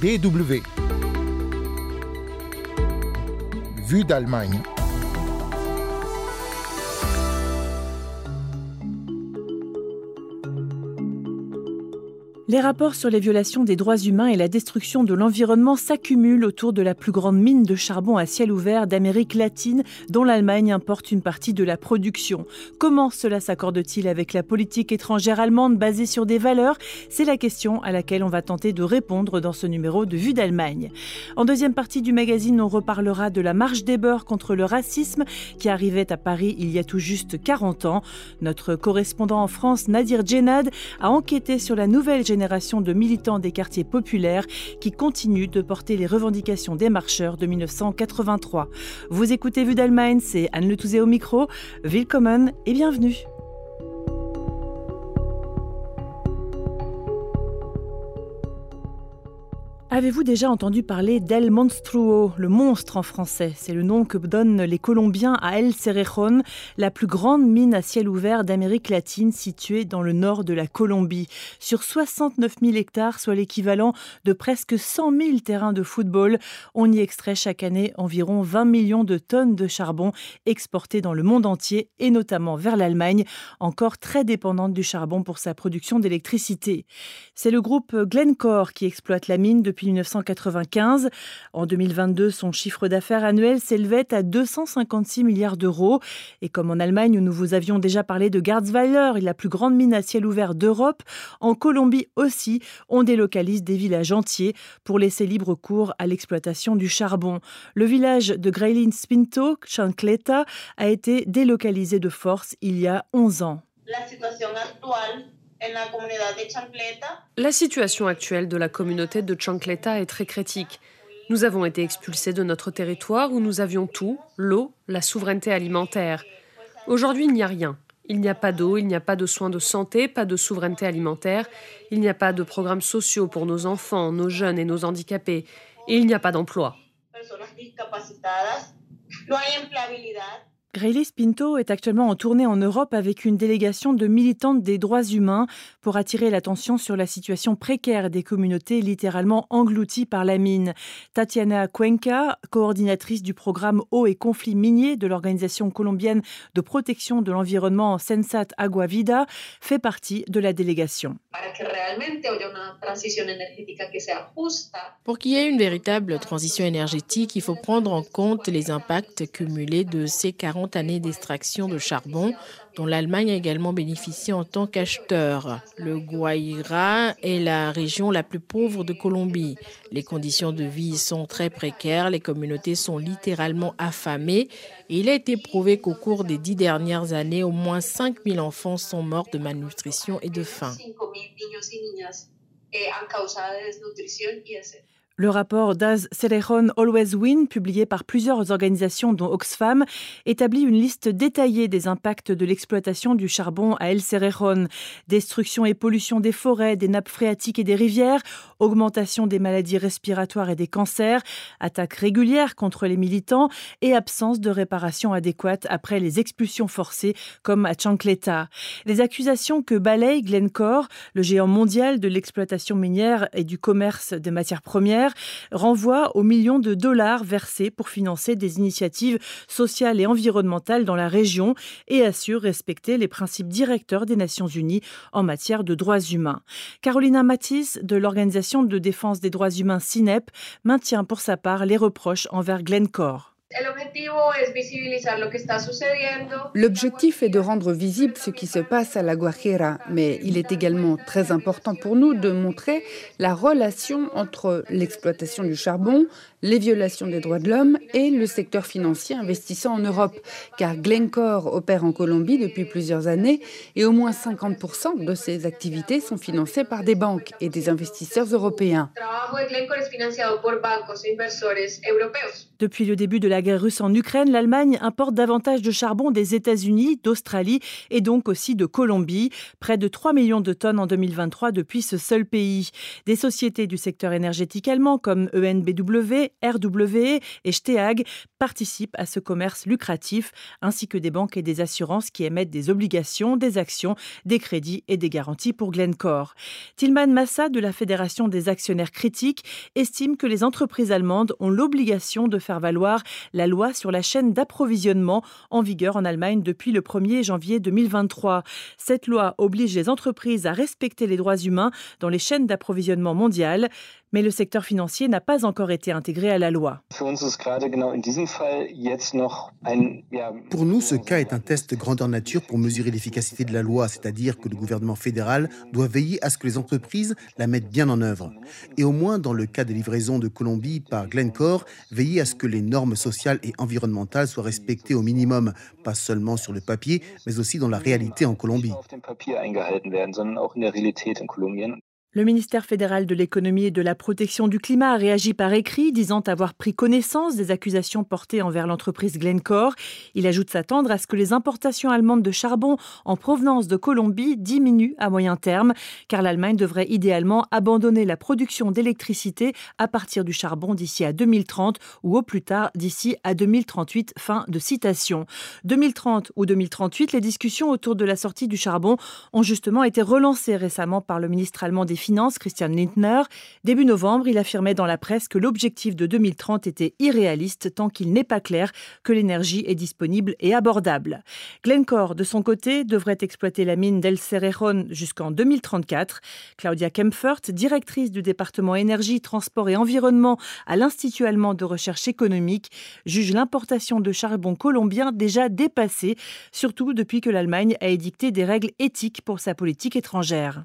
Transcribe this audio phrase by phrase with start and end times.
[0.00, 0.60] DW.
[3.86, 4.60] Vue d'Allemagne.
[12.48, 16.72] Les rapports sur les violations des droits humains et la destruction de l'environnement s'accumulent autour
[16.72, 21.10] de la plus grande mine de charbon à ciel ouvert d'Amérique latine, dont l'Allemagne importe
[21.10, 22.46] une partie de la production.
[22.78, 26.78] Comment cela s'accorde-t-il avec la politique étrangère allemande basée sur des valeurs?
[27.08, 30.32] C'est la question à laquelle on va tenter de répondre dans ce numéro de Vue
[30.32, 30.92] d'Allemagne.
[31.34, 35.24] En deuxième partie du magazine, on reparlera de la marche des beurs contre le racisme
[35.58, 38.02] qui arrivait à Paris il y a tout juste 40 ans.
[38.40, 40.70] Notre correspondant en France, Nadir Djenad,
[41.00, 44.46] a enquêté sur la nouvelle génération génération de militants des quartiers populaires
[44.80, 48.68] qui continuent de porter les revendications des marcheurs de 1983.
[49.10, 51.48] Vous écoutez Vue d'Allemagne, c'est Anne Le au micro.
[51.82, 53.16] Willkommen et bienvenue.
[59.96, 63.54] Avez-vous déjà entendu parler d'El Monstruo, le monstre en français?
[63.56, 66.42] C'est le nom que donnent les Colombiens à El Cerrejón,
[66.76, 70.66] la plus grande mine à ciel ouvert d'Amérique latine située dans le nord de la
[70.66, 71.28] Colombie.
[71.60, 73.94] Sur 69 000 hectares, soit l'équivalent
[74.26, 76.40] de presque 100 000 terrains de football,
[76.74, 80.12] on y extrait chaque année environ 20 millions de tonnes de charbon
[80.44, 83.24] exportées dans le monde entier et notamment vers l'Allemagne,
[83.60, 86.84] encore très dépendante du charbon pour sa production d'électricité.
[87.34, 91.10] C'est le groupe Glencore qui exploite la mine depuis depuis 1995.
[91.52, 96.00] En 2022, son chiffre d'affaires annuel s'élevait à 256 milliards d'euros.
[96.42, 99.74] Et comme en Allemagne, où nous vous avions déjà parlé de Garzweiler, la plus grande
[99.74, 101.02] mine à ciel ouvert d'Europe,
[101.40, 106.88] en Colombie aussi, on délocalise des villages entiers pour laisser libre cours à l'exploitation du
[106.88, 107.40] charbon.
[107.74, 110.44] Le village de Greilin Spinto, Chancleta,
[110.76, 113.62] a été délocalisé de force il y a 11 ans.
[113.86, 115.26] La situation actuelle
[117.36, 120.80] la situation actuelle de la communauté de Chancleta est très critique.
[121.28, 126.24] Nous avons été expulsés de notre territoire où nous avions tout, l'eau, la souveraineté alimentaire.
[126.86, 127.76] Aujourd'hui, il n'y a rien.
[128.08, 130.36] Il n'y a pas d'eau, il n'y a pas de soins de santé, pas de
[130.36, 131.48] souveraineté alimentaire,
[131.90, 135.44] il n'y a pas de programmes sociaux pour nos enfants, nos jeunes et nos handicapés,
[135.88, 136.76] et il n'y a pas d'emploi.
[140.76, 145.04] Graylis Pinto est actuellement en tournée en Europe avec une délégation de militantes des droits
[145.04, 145.46] humains
[145.80, 150.74] pour attirer l'attention sur la situation précaire des communautés littéralement englouties par la mine.
[151.14, 156.20] Tatiana Cuenca, coordinatrice du programme Eau et conflits miniers de l'organisation colombienne
[156.54, 159.24] de protection de l'environnement Sensat Agua Vida,
[159.62, 161.16] fait partie de la délégation.
[165.04, 169.32] Pour qu'il y ait une véritable transition énergétique, il faut prendre en compte les impacts
[169.32, 172.32] cumulés de ces 40 année d'extraction de charbon
[172.74, 175.60] dont l'Allemagne a également bénéficié en tant qu'acheteur.
[175.76, 179.56] Le Guaira est la région la plus pauvre de Colombie.
[179.92, 184.48] Les conditions de vie sont très précaires, les communautés sont littéralement affamées
[184.88, 188.76] et il a été prouvé qu'au cours des dix dernières années, au moins 5000 enfants
[188.76, 190.74] sont morts de malnutrition et de faim.
[195.18, 199.86] Le rapport Das Cerrejón Always Win, publié par plusieurs organisations dont Oxfam,
[200.26, 204.68] établit une liste détaillée des impacts de l'exploitation du charbon à El Cerrejón.
[205.08, 208.20] Destruction et pollution des forêts, des nappes phréatiques et des rivières,
[208.58, 211.22] augmentation des maladies respiratoires et des cancers,
[211.60, 213.48] attaques régulières contre les militants
[213.80, 218.50] et absence de réparation adéquate après les expulsions forcées comme à Chancleta.
[218.84, 224.30] Les accusations que balaye Glencore, le géant mondial de l'exploitation minière et du commerce de
[224.30, 225.05] matières premières,
[225.52, 229.18] renvoie aux millions de dollars versés pour financer des initiatives
[229.48, 231.54] sociales et environnementales dans la région
[231.88, 236.42] et assure respecter les principes directeurs des Nations Unies en matière de droits humains.
[236.82, 240.30] Carolina Matisse de l'organisation de défense des droits humains CINEP
[240.64, 243.35] maintient pour sa part les reproches envers Glencore.
[246.54, 250.50] L'objectif est de rendre visible ce qui se passe à la Guajira, mais il est
[250.50, 252.82] également très important pour nous de montrer
[253.20, 256.06] la relation entre l'exploitation du charbon,
[256.46, 260.16] les violations des droits de l'homme et le secteur financier investissant en Europe,
[260.56, 263.40] car Glencore opère en Colombie depuis plusieurs années
[263.74, 268.26] et au moins 50% de ses activités sont financées par des banques et des investisseurs
[268.32, 268.90] européens.
[272.58, 276.36] Depuis le début de la guerre russe en Ukraine, l'Allemagne importe davantage de charbon des
[276.36, 277.60] États-Unis, d'Australie
[277.90, 281.98] et donc aussi de Colombie, près de 3 millions de tonnes en 2023 depuis ce
[281.98, 282.70] seul pays.
[283.04, 288.06] Des sociétés du secteur énergétique allemand comme ENBW, RWE et Steag
[288.38, 292.70] participent à ce commerce lucratif, ainsi que des banques et des assurances qui émettent des
[292.70, 296.34] obligations, des actions, des crédits et des garanties pour Glencore.
[296.76, 299.44] Tilman Massa de la Fédération des actionnaires critiques
[299.74, 304.32] estime que les entreprises allemandes ont l'obligation de faire valoir la loi sur la chaîne
[304.32, 308.42] d'approvisionnement en vigueur en Allemagne depuis le 1er janvier 2023.
[308.76, 313.68] Cette loi oblige les entreprises à respecter les droits humains dans les chaînes d'approvisionnement mondiales
[314.12, 316.82] mais le secteur financier n'a pas encore été intégré à la loi.
[320.50, 323.88] Pour nous, ce cas est un test grandeur nature pour mesurer l'efficacité de la loi,
[323.88, 327.88] c'est-à-dire que le gouvernement fédéral doit veiller à ce que les entreprises la mettent bien
[327.88, 328.32] en œuvre.
[328.76, 332.34] Et au moins, dans le cas des livraisons de Colombie par Glencore, veiller à ce
[332.34, 335.52] que les normes sociales et environnementales soient respectées au minimum,
[335.84, 338.72] pas seulement sur le papier, mais aussi dans la réalité en Colombie.
[342.16, 345.92] Le ministère fédéral de l'économie et de la protection du climat a réagi par écrit,
[345.92, 349.74] disant avoir pris connaissance des accusations portées envers l'entreprise Glencore.
[350.14, 354.38] Il ajoute s'attendre à ce que les importations allemandes de charbon en provenance de Colombie
[354.38, 355.74] diminuent à moyen terme,
[356.08, 361.78] car l'Allemagne devrait idéalement abandonner la production d'électricité à partir du charbon d'ici à 2030
[362.02, 364.14] ou au plus tard d'ici à 2038.
[364.16, 365.26] Fin de citation.
[365.64, 368.96] 2030 ou 2038, les discussions autour de la sortie du charbon
[369.34, 372.05] ont justement été relancées récemment par le ministre allemand des
[372.38, 373.22] Christian Lindner.
[373.64, 378.12] Début novembre, il affirmait dans la presse que l'objectif de 2030 était irréaliste tant qu'il
[378.12, 378.72] n'est pas clair
[379.02, 381.24] que l'énergie est disponible et abordable.
[381.64, 386.20] Glencore, de son côté, devrait exploiter la mine d'El Cerrejón jusqu'en 2034.
[386.56, 392.70] Claudia Kempfert, directrice du département énergie, transport et environnement à l'Institut allemand de recherche économique,
[393.04, 396.16] juge l'importation de charbon colombien déjà dépassée,
[396.52, 400.64] surtout depuis que l'Allemagne a édicté des règles éthiques pour sa politique étrangère.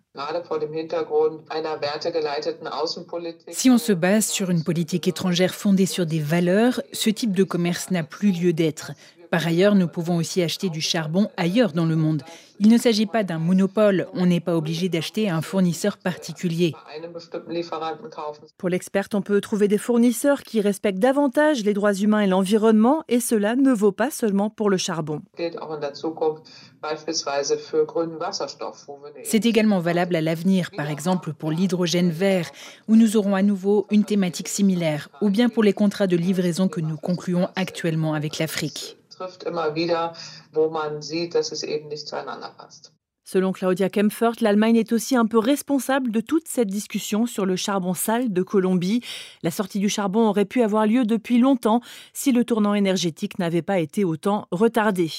[3.50, 7.44] Si on se base sur une politique étrangère fondée sur des valeurs, ce type de
[7.44, 8.92] commerce n'a plus lieu d'être.
[9.32, 12.22] Par ailleurs, nous pouvons aussi acheter du charbon ailleurs dans le monde.
[12.60, 16.76] Il ne s'agit pas d'un monopole, on n'est pas obligé d'acheter un fournisseur particulier.
[18.58, 23.06] Pour l'experte, on peut trouver des fournisseurs qui respectent davantage les droits humains et l'environnement,
[23.08, 25.22] et cela ne vaut pas seulement pour le charbon.
[29.24, 32.52] C'est également valable à l'avenir, par exemple pour l'hydrogène vert,
[32.90, 36.68] où nous aurons à nouveau une thématique similaire, ou bien pour les contrats de livraison
[36.68, 38.98] que nous concluons actuellement avec l'Afrique.
[43.24, 47.56] Selon Claudia Kempfert, l'Allemagne est aussi un peu responsable de toute cette discussion sur le
[47.56, 49.02] charbon sale de Colombie.
[49.44, 51.82] La sortie du charbon aurait pu avoir lieu depuis longtemps
[52.14, 55.12] si le tournant énergétique n'avait pas été autant retardé.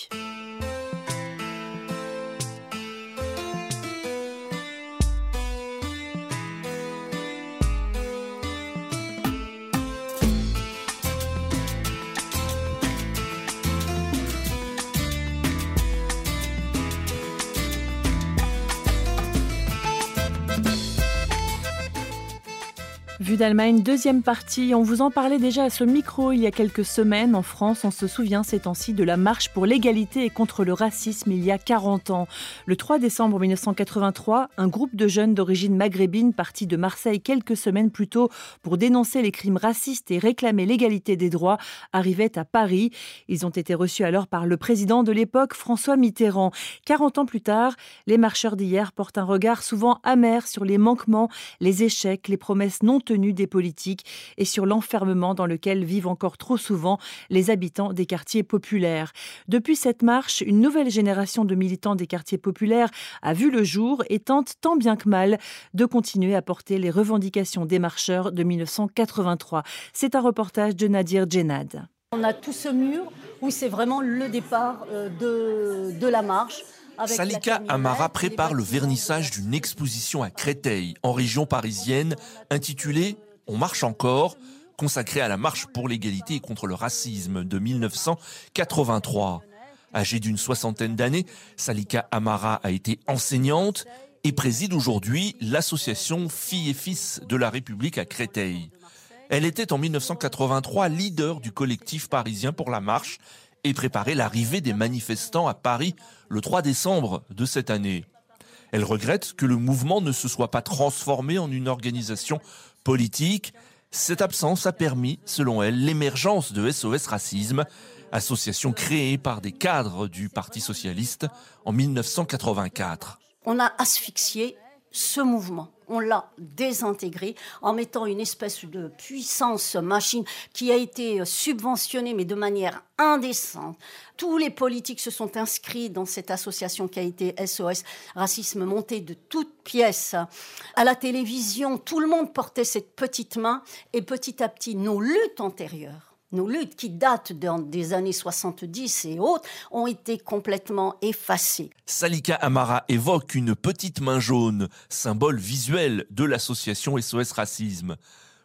[23.23, 24.75] Vue d'Allemagne, deuxième partie.
[24.75, 27.37] On vous en parlait déjà à ce micro il y a quelques semaines.
[27.37, 30.73] En France, on se souvient ces temps-ci de la marche pour l'égalité et contre le
[30.73, 32.27] racisme il y a 40 ans.
[32.67, 37.93] Le 3 décembre 1983, un groupe de jeunes d'origine maghrébine partis de Marseille quelques semaines
[37.93, 38.29] plus tôt
[38.61, 41.59] pour dénoncer les crimes racistes et réclamer l'égalité des droits
[41.93, 42.91] arrivait à Paris.
[43.29, 46.51] Ils ont été reçus alors par le président de l'époque, François Mitterrand.
[46.87, 47.77] 40 ans plus tard,
[48.09, 51.29] les marcheurs d'hier portent un regard souvent amer sur les manquements,
[51.61, 54.05] les échecs, les promesses non tenues des politiques
[54.39, 56.99] et sur l'enfermement dans lequel vivent encore trop souvent
[57.31, 59.13] les habitants des quartiers populaires.
[59.49, 62.91] Depuis cette marche, une nouvelle génération de militants des quartiers populaires
[63.23, 65.39] a vu le jour et tente tant bien que mal
[65.75, 69.63] de continuer à porter les revendications des marcheurs de 1983.
[69.93, 71.87] C'est un reportage de Nadir Djenad.
[72.13, 73.11] On a tout ce mur
[73.41, 76.63] où c'est vraiment le départ euh, de, de la marche.
[77.07, 82.17] Salika Amara prépare le vernissage d'une exposition à Créteil, en région parisienne,
[82.51, 84.37] intitulée On marche encore,
[84.77, 89.43] consacrée à la marche pour l'égalité et contre le racisme de 1983.
[89.95, 93.85] Âgée d'une soixantaine d'années, Salika Amara a été enseignante
[94.25, 98.71] et préside aujourd'hui l'association Filles et Fils de la République à Créteil.
[99.29, 103.19] Elle était en 1983 leader du collectif parisien pour la marche
[103.65, 105.95] et préparer l'arrivée des manifestants à Paris
[106.29, 108.05] le 3 décembre de cette année.
[108.73, 112.41] Elle regrette que le mouvement ne se soit pas transformé en une organisation
[112.85, 113.53] politique.
[113.91, 117.65] Cette absence a permis, selon elle, l'émergence de SOS Racisme,
[118.13, 121.27] association créée par des cadres du Parti socialiste
[121.65, 123.19] en 1984.
[123.45, 124.57] On a asphyxié
[124.93, 125.69] ce mouvement.
[125.89, 132.25] On l'a désintégré en mettant une espèce de puissance machine qui a été subventionnée, mais
[132.25, 133.77] de manière indécente.
[134.17, 137.83] Tous les politiques se sont inscrits dans cette association qui a été SOS
[138.15, 140.15] Racisme montée de toutes pièces.
[140.77, 145.01] À la télévision, tout le monde portait cette petite main et petit à petit, nos
[145.01, 151.71] luttes antérieures nos luttes qui datent des années 70 et autres ont été complètement effacées.
[151.87, 157.97] Salika Amara évoque une petite main jaune, symbole visuel de l'association SOS Racisme.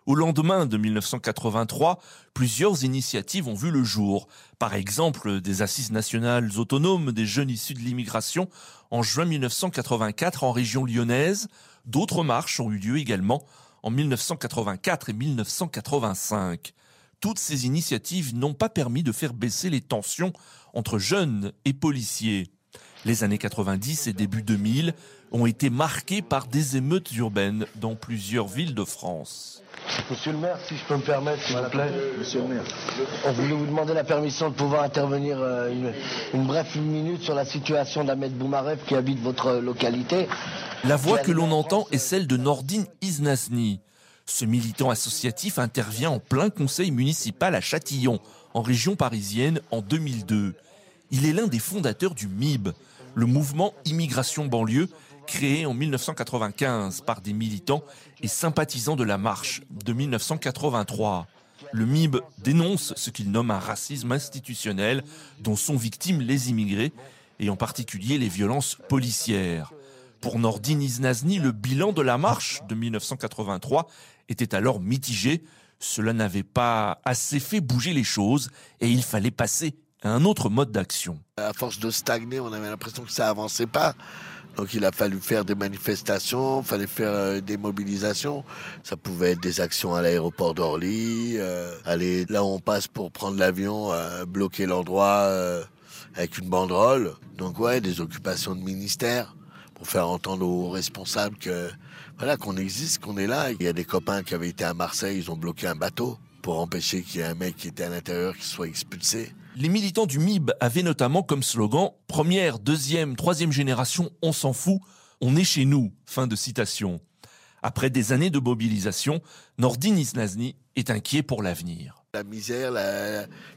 [0.05, 1.99] Au lendemain de 1983,
[2.33, 4.29] plusieurs initiatives ont vu le jour.
[4.57, 8.47] Par exemple, des assises nationales autonomes des jeunes issus de l'immigration
[8.89, 11.49] en juin 1984 en région lyonnaise.
[11.85, 13.43] D'autres marches ont eu lieu également
[13.83, 16.73] en 1984 et 1985
[17.19, 20.33] toutes ces initiatives n'ont pas permis de faire baisser les tensions
[20.73, 22.47] entre jeunes et policiers.
[23.05, 24.93] Les années 90 et début 2000
[25.31, 29.61] ont été marquées par des émeutes urbaines dans plusieurs villes de France.
[30.09, 31.91] Monsieur le maire, si je peux me permettre, s'il vous plaît.
[32.17, 32.63] Monsieur le maire.
[33.25, 35.93] On voulait vous demander la permission de pouvoir intervenir euh, une,
[36.33, 40.27] une brève minute sur la situation d'Ahmed Boumarev qui habite votre localité.
[40.83, 43.79] La voix que l'on entend est celle de Nordine Iznasni.
[44.29, 48.19] Ce militant associatif intervient en plein conseil municipal à Châtillon,
[48.53, 50.53] en région parisienne, en 2002.
[51.11, 52.69] Il est l'un des fondateurs du MIB,
[53.15, 54.89] le mouvement Immigration banlieue,
[55.27, 57.83] créé en 1995 par des militants
[58.21, 61.25] et sympathisants de la marche de 1983.
[61.71, 65.03] Le MIB dénonce ce qu'il nomme un racisme institutionnel
[65.39, 66.91] dont sont victimes les immigrés
[67.39, 69.71] et en particulier les violences policières.
[70.19, 73.87] Pour Nordine Iznazni, le bilan de la marche de 1983
[74.29, 75.43] était alors mitigé.
[75.79, 78.49] Cela n'avait pas assez fait bouger les choses
[78.81, 81.19] et il fallait passer à un autre mode d'action.
[81.37, 83.95] À force de stagner, on avait l'impression que ça avançait pas.
[84.55, 88.43] Donc il a fallu faire des manifestations, il fallait faire euh, des mobilisations.
[88.83, 93.11] Ça pouvait être des actions à l'aéroport d'Orly, euh, aller là où on passe pour
[93.11, 95.29] prendre l'avion, euh, bloquer l'endroit
[96.15, 97.13] avec une banderole.
[97.37, 99.35] Donc ouais, des occupations de ministères
[99.75, 101.69] pour faire entendre aux responsables que
[102.17, 103.51] voilà qu'on existe, qu'on est là.
[103.51, 106.17] Il y a des copains qui avaient été à Marseille, ils ont bloqué un bateau
[106.41, 109.33] pour empêcher qu'il y ait un mec qui était à l'intérieur qui soit expulsé.
[109.55, 114.79] Les militants du MIB avaient notamment comme slogan Première, deuxième, troisième génération, on s'en fout,
[115.21, 115.91] on est chez nous.
[116.05, 116.99] Fin de citation.
[117.61, 119.21] Après des années de mobilisation,
[119.57, 122.03] Nordin Isnazni est inquiet pour l'avenir.
[122.17, 122.71] La misère,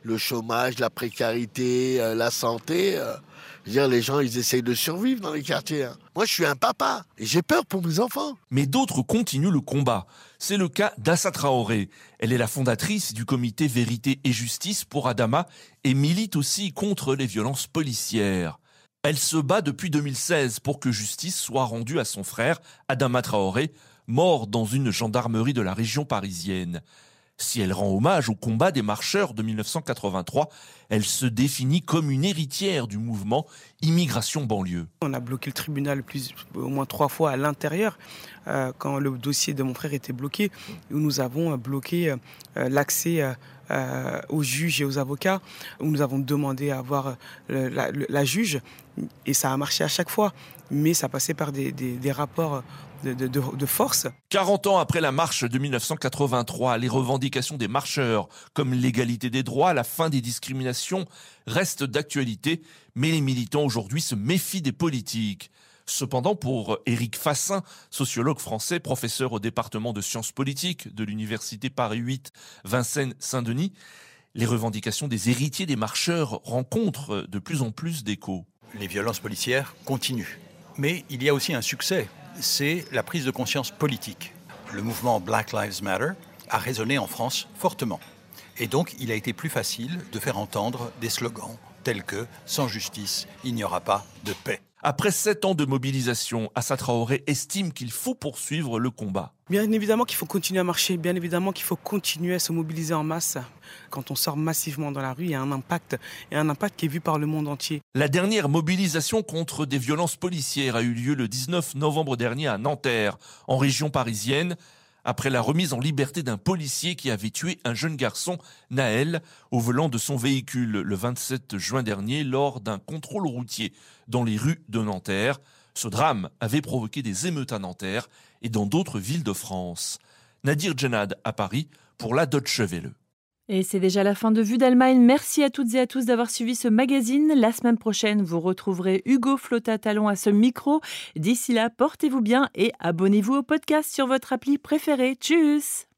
[0.03, 3.15] le chômage, la précarité, euh, la santé, euh,
[3.65, 5.85] dire, les gens, ils essayent de survivre dans les quartiers.
[5.85, 5.97] Hein.
[6.15, 8.37] Moi, je suis un papa et j'ai peur pour mes enfants.
[8.51, 10.07] Mais d'autres continuent le combat.
[10.39, 11.89] C'est le cas d'Assa Traoré.
[12.19, 15.47] Elle est la fondatrice du comité Vérité et Justice pour Adama
[15.83, 18.59] et milite aussi contre les violences policières.
[19.03, 23.73] Elle se bat depuis 2016 pour que justice soit rendue à son frère, Adama Traoré,
[24.07, 26.83] mort dans une gendarmerie de la région parisienne.
[27.41, 30.51] Si elle rend hommage au combat des marcheurs de 1983,
[30.91, 33.47] elle se définit comme une héritière du mouvement
[33.81, 34.87] Immigration banlieue.
[35.01, 37.99] On a bloqué le tribunal plus, au moins trois fois à l'intérieur
[38.47, 40.51] euh, quand le dossier de mon frère était bloqué,
[40.91, 43.33] où nous avons bloqué euh, l'accès euh,
[44.29, 45.41] aux juges et aux avocats,
[45.81, 47.17] où nous avons demandé à avoir
[47.49, 48.61] la, juge,
[49.27, 50.33] et ça a marché à chaque fois,
[50.71, 52.63] mais ça passait par des rapports
[53.05, 54.07] de, force.
[54.29, 59.73] 40 ans après la marche de 1983, les revendications des marcheurs, comme l'égalité des droits,
[59.75, 61.07] la fin des discriminations,
[61.47, 62.63] restent d'actualité,
[62.95, 65.51] mais les militants aujourd'hui se méfient des politiques.
[65.87, 71.99] Cependant, pour Éric Fassin, sociologue français, professeur au département de sciences politiques de l'université Paris
[71.99, 72.33] 8
[72.65, 73.73] Vincennes-Saint-Denis,
[74.35, 78.47] les revendications des héritiers des marcheurs rencontrent de plus en plus d'écho.
[78.79, 80.39] Les violences policières continuent.
[80.77, 82.09] Mais il y a aussi un succès
[82.39, 84.33] c'est la prise de conscience politique.
[84.73, 86.13] Le mouvement Black Lives Matter
[86.49, 88.01] a résonné en France fortement.
[88.59, 92.69] Et donc, il a été plus facile de faire entendre des slogans tels que Sans
[92.69, 94.61] justice, il n'y aura pas de paix.
[94.83, 99.35] Après sept ans de mobilisation, Assa Traoré estime qu'il faut poursuivre le combat.
[99.51, 102.95] Bien évidemment qu'il faut continuer à marcher, bien évidemment qu'il faut continuer à se mobiliser
[102.95, 103.37] en masse.
[103.91, 105.99] Quand on sort massivement dans la rue, il y a un impact,
[106.31, 107.83] et un impact qui est vu par le monde entier.
[107.95, 112.57] La dernière mobilisation contre des violences policières a eu lieu le 19 novembre dernier à
[112.57, 113.19] Nanterre,
[113.49, 114.57] en région parisienne
[115.05, 118.39] après la remise en liberté d'un policier qui avait tué un jeune garçon,
[118.71, 123.73] Naël, au volant de son véhicule le 27 juin dernier lors d'un contrôle routier
[124.09, 125.39] dans les rues de Nanterre.
[125.75, 128.09] Ce drame avait provoqué des émeutes à Nanterre
[128.43, 129.99] et dans d'autres villes de France.
[130.45, 132.93] Nadir Djenad à Paris pour la Deutsche Welle.
[133.53, 135.01] Et c'est déjà la fin de Vue d'Allemagne.
[135.01, 137.33] Merci à toutes et à tous d'avoir suivi ce magazine.
[137.35, 140.81] La semaine prochaine, vous retrouverez Hugo Flotta-Talon à ce micro.
[141.17, 145.17] D'ici là, portez-vous bien et abonnez-vous au podcast sur votre appli préférée.
[145.17, 145.90] Tchuss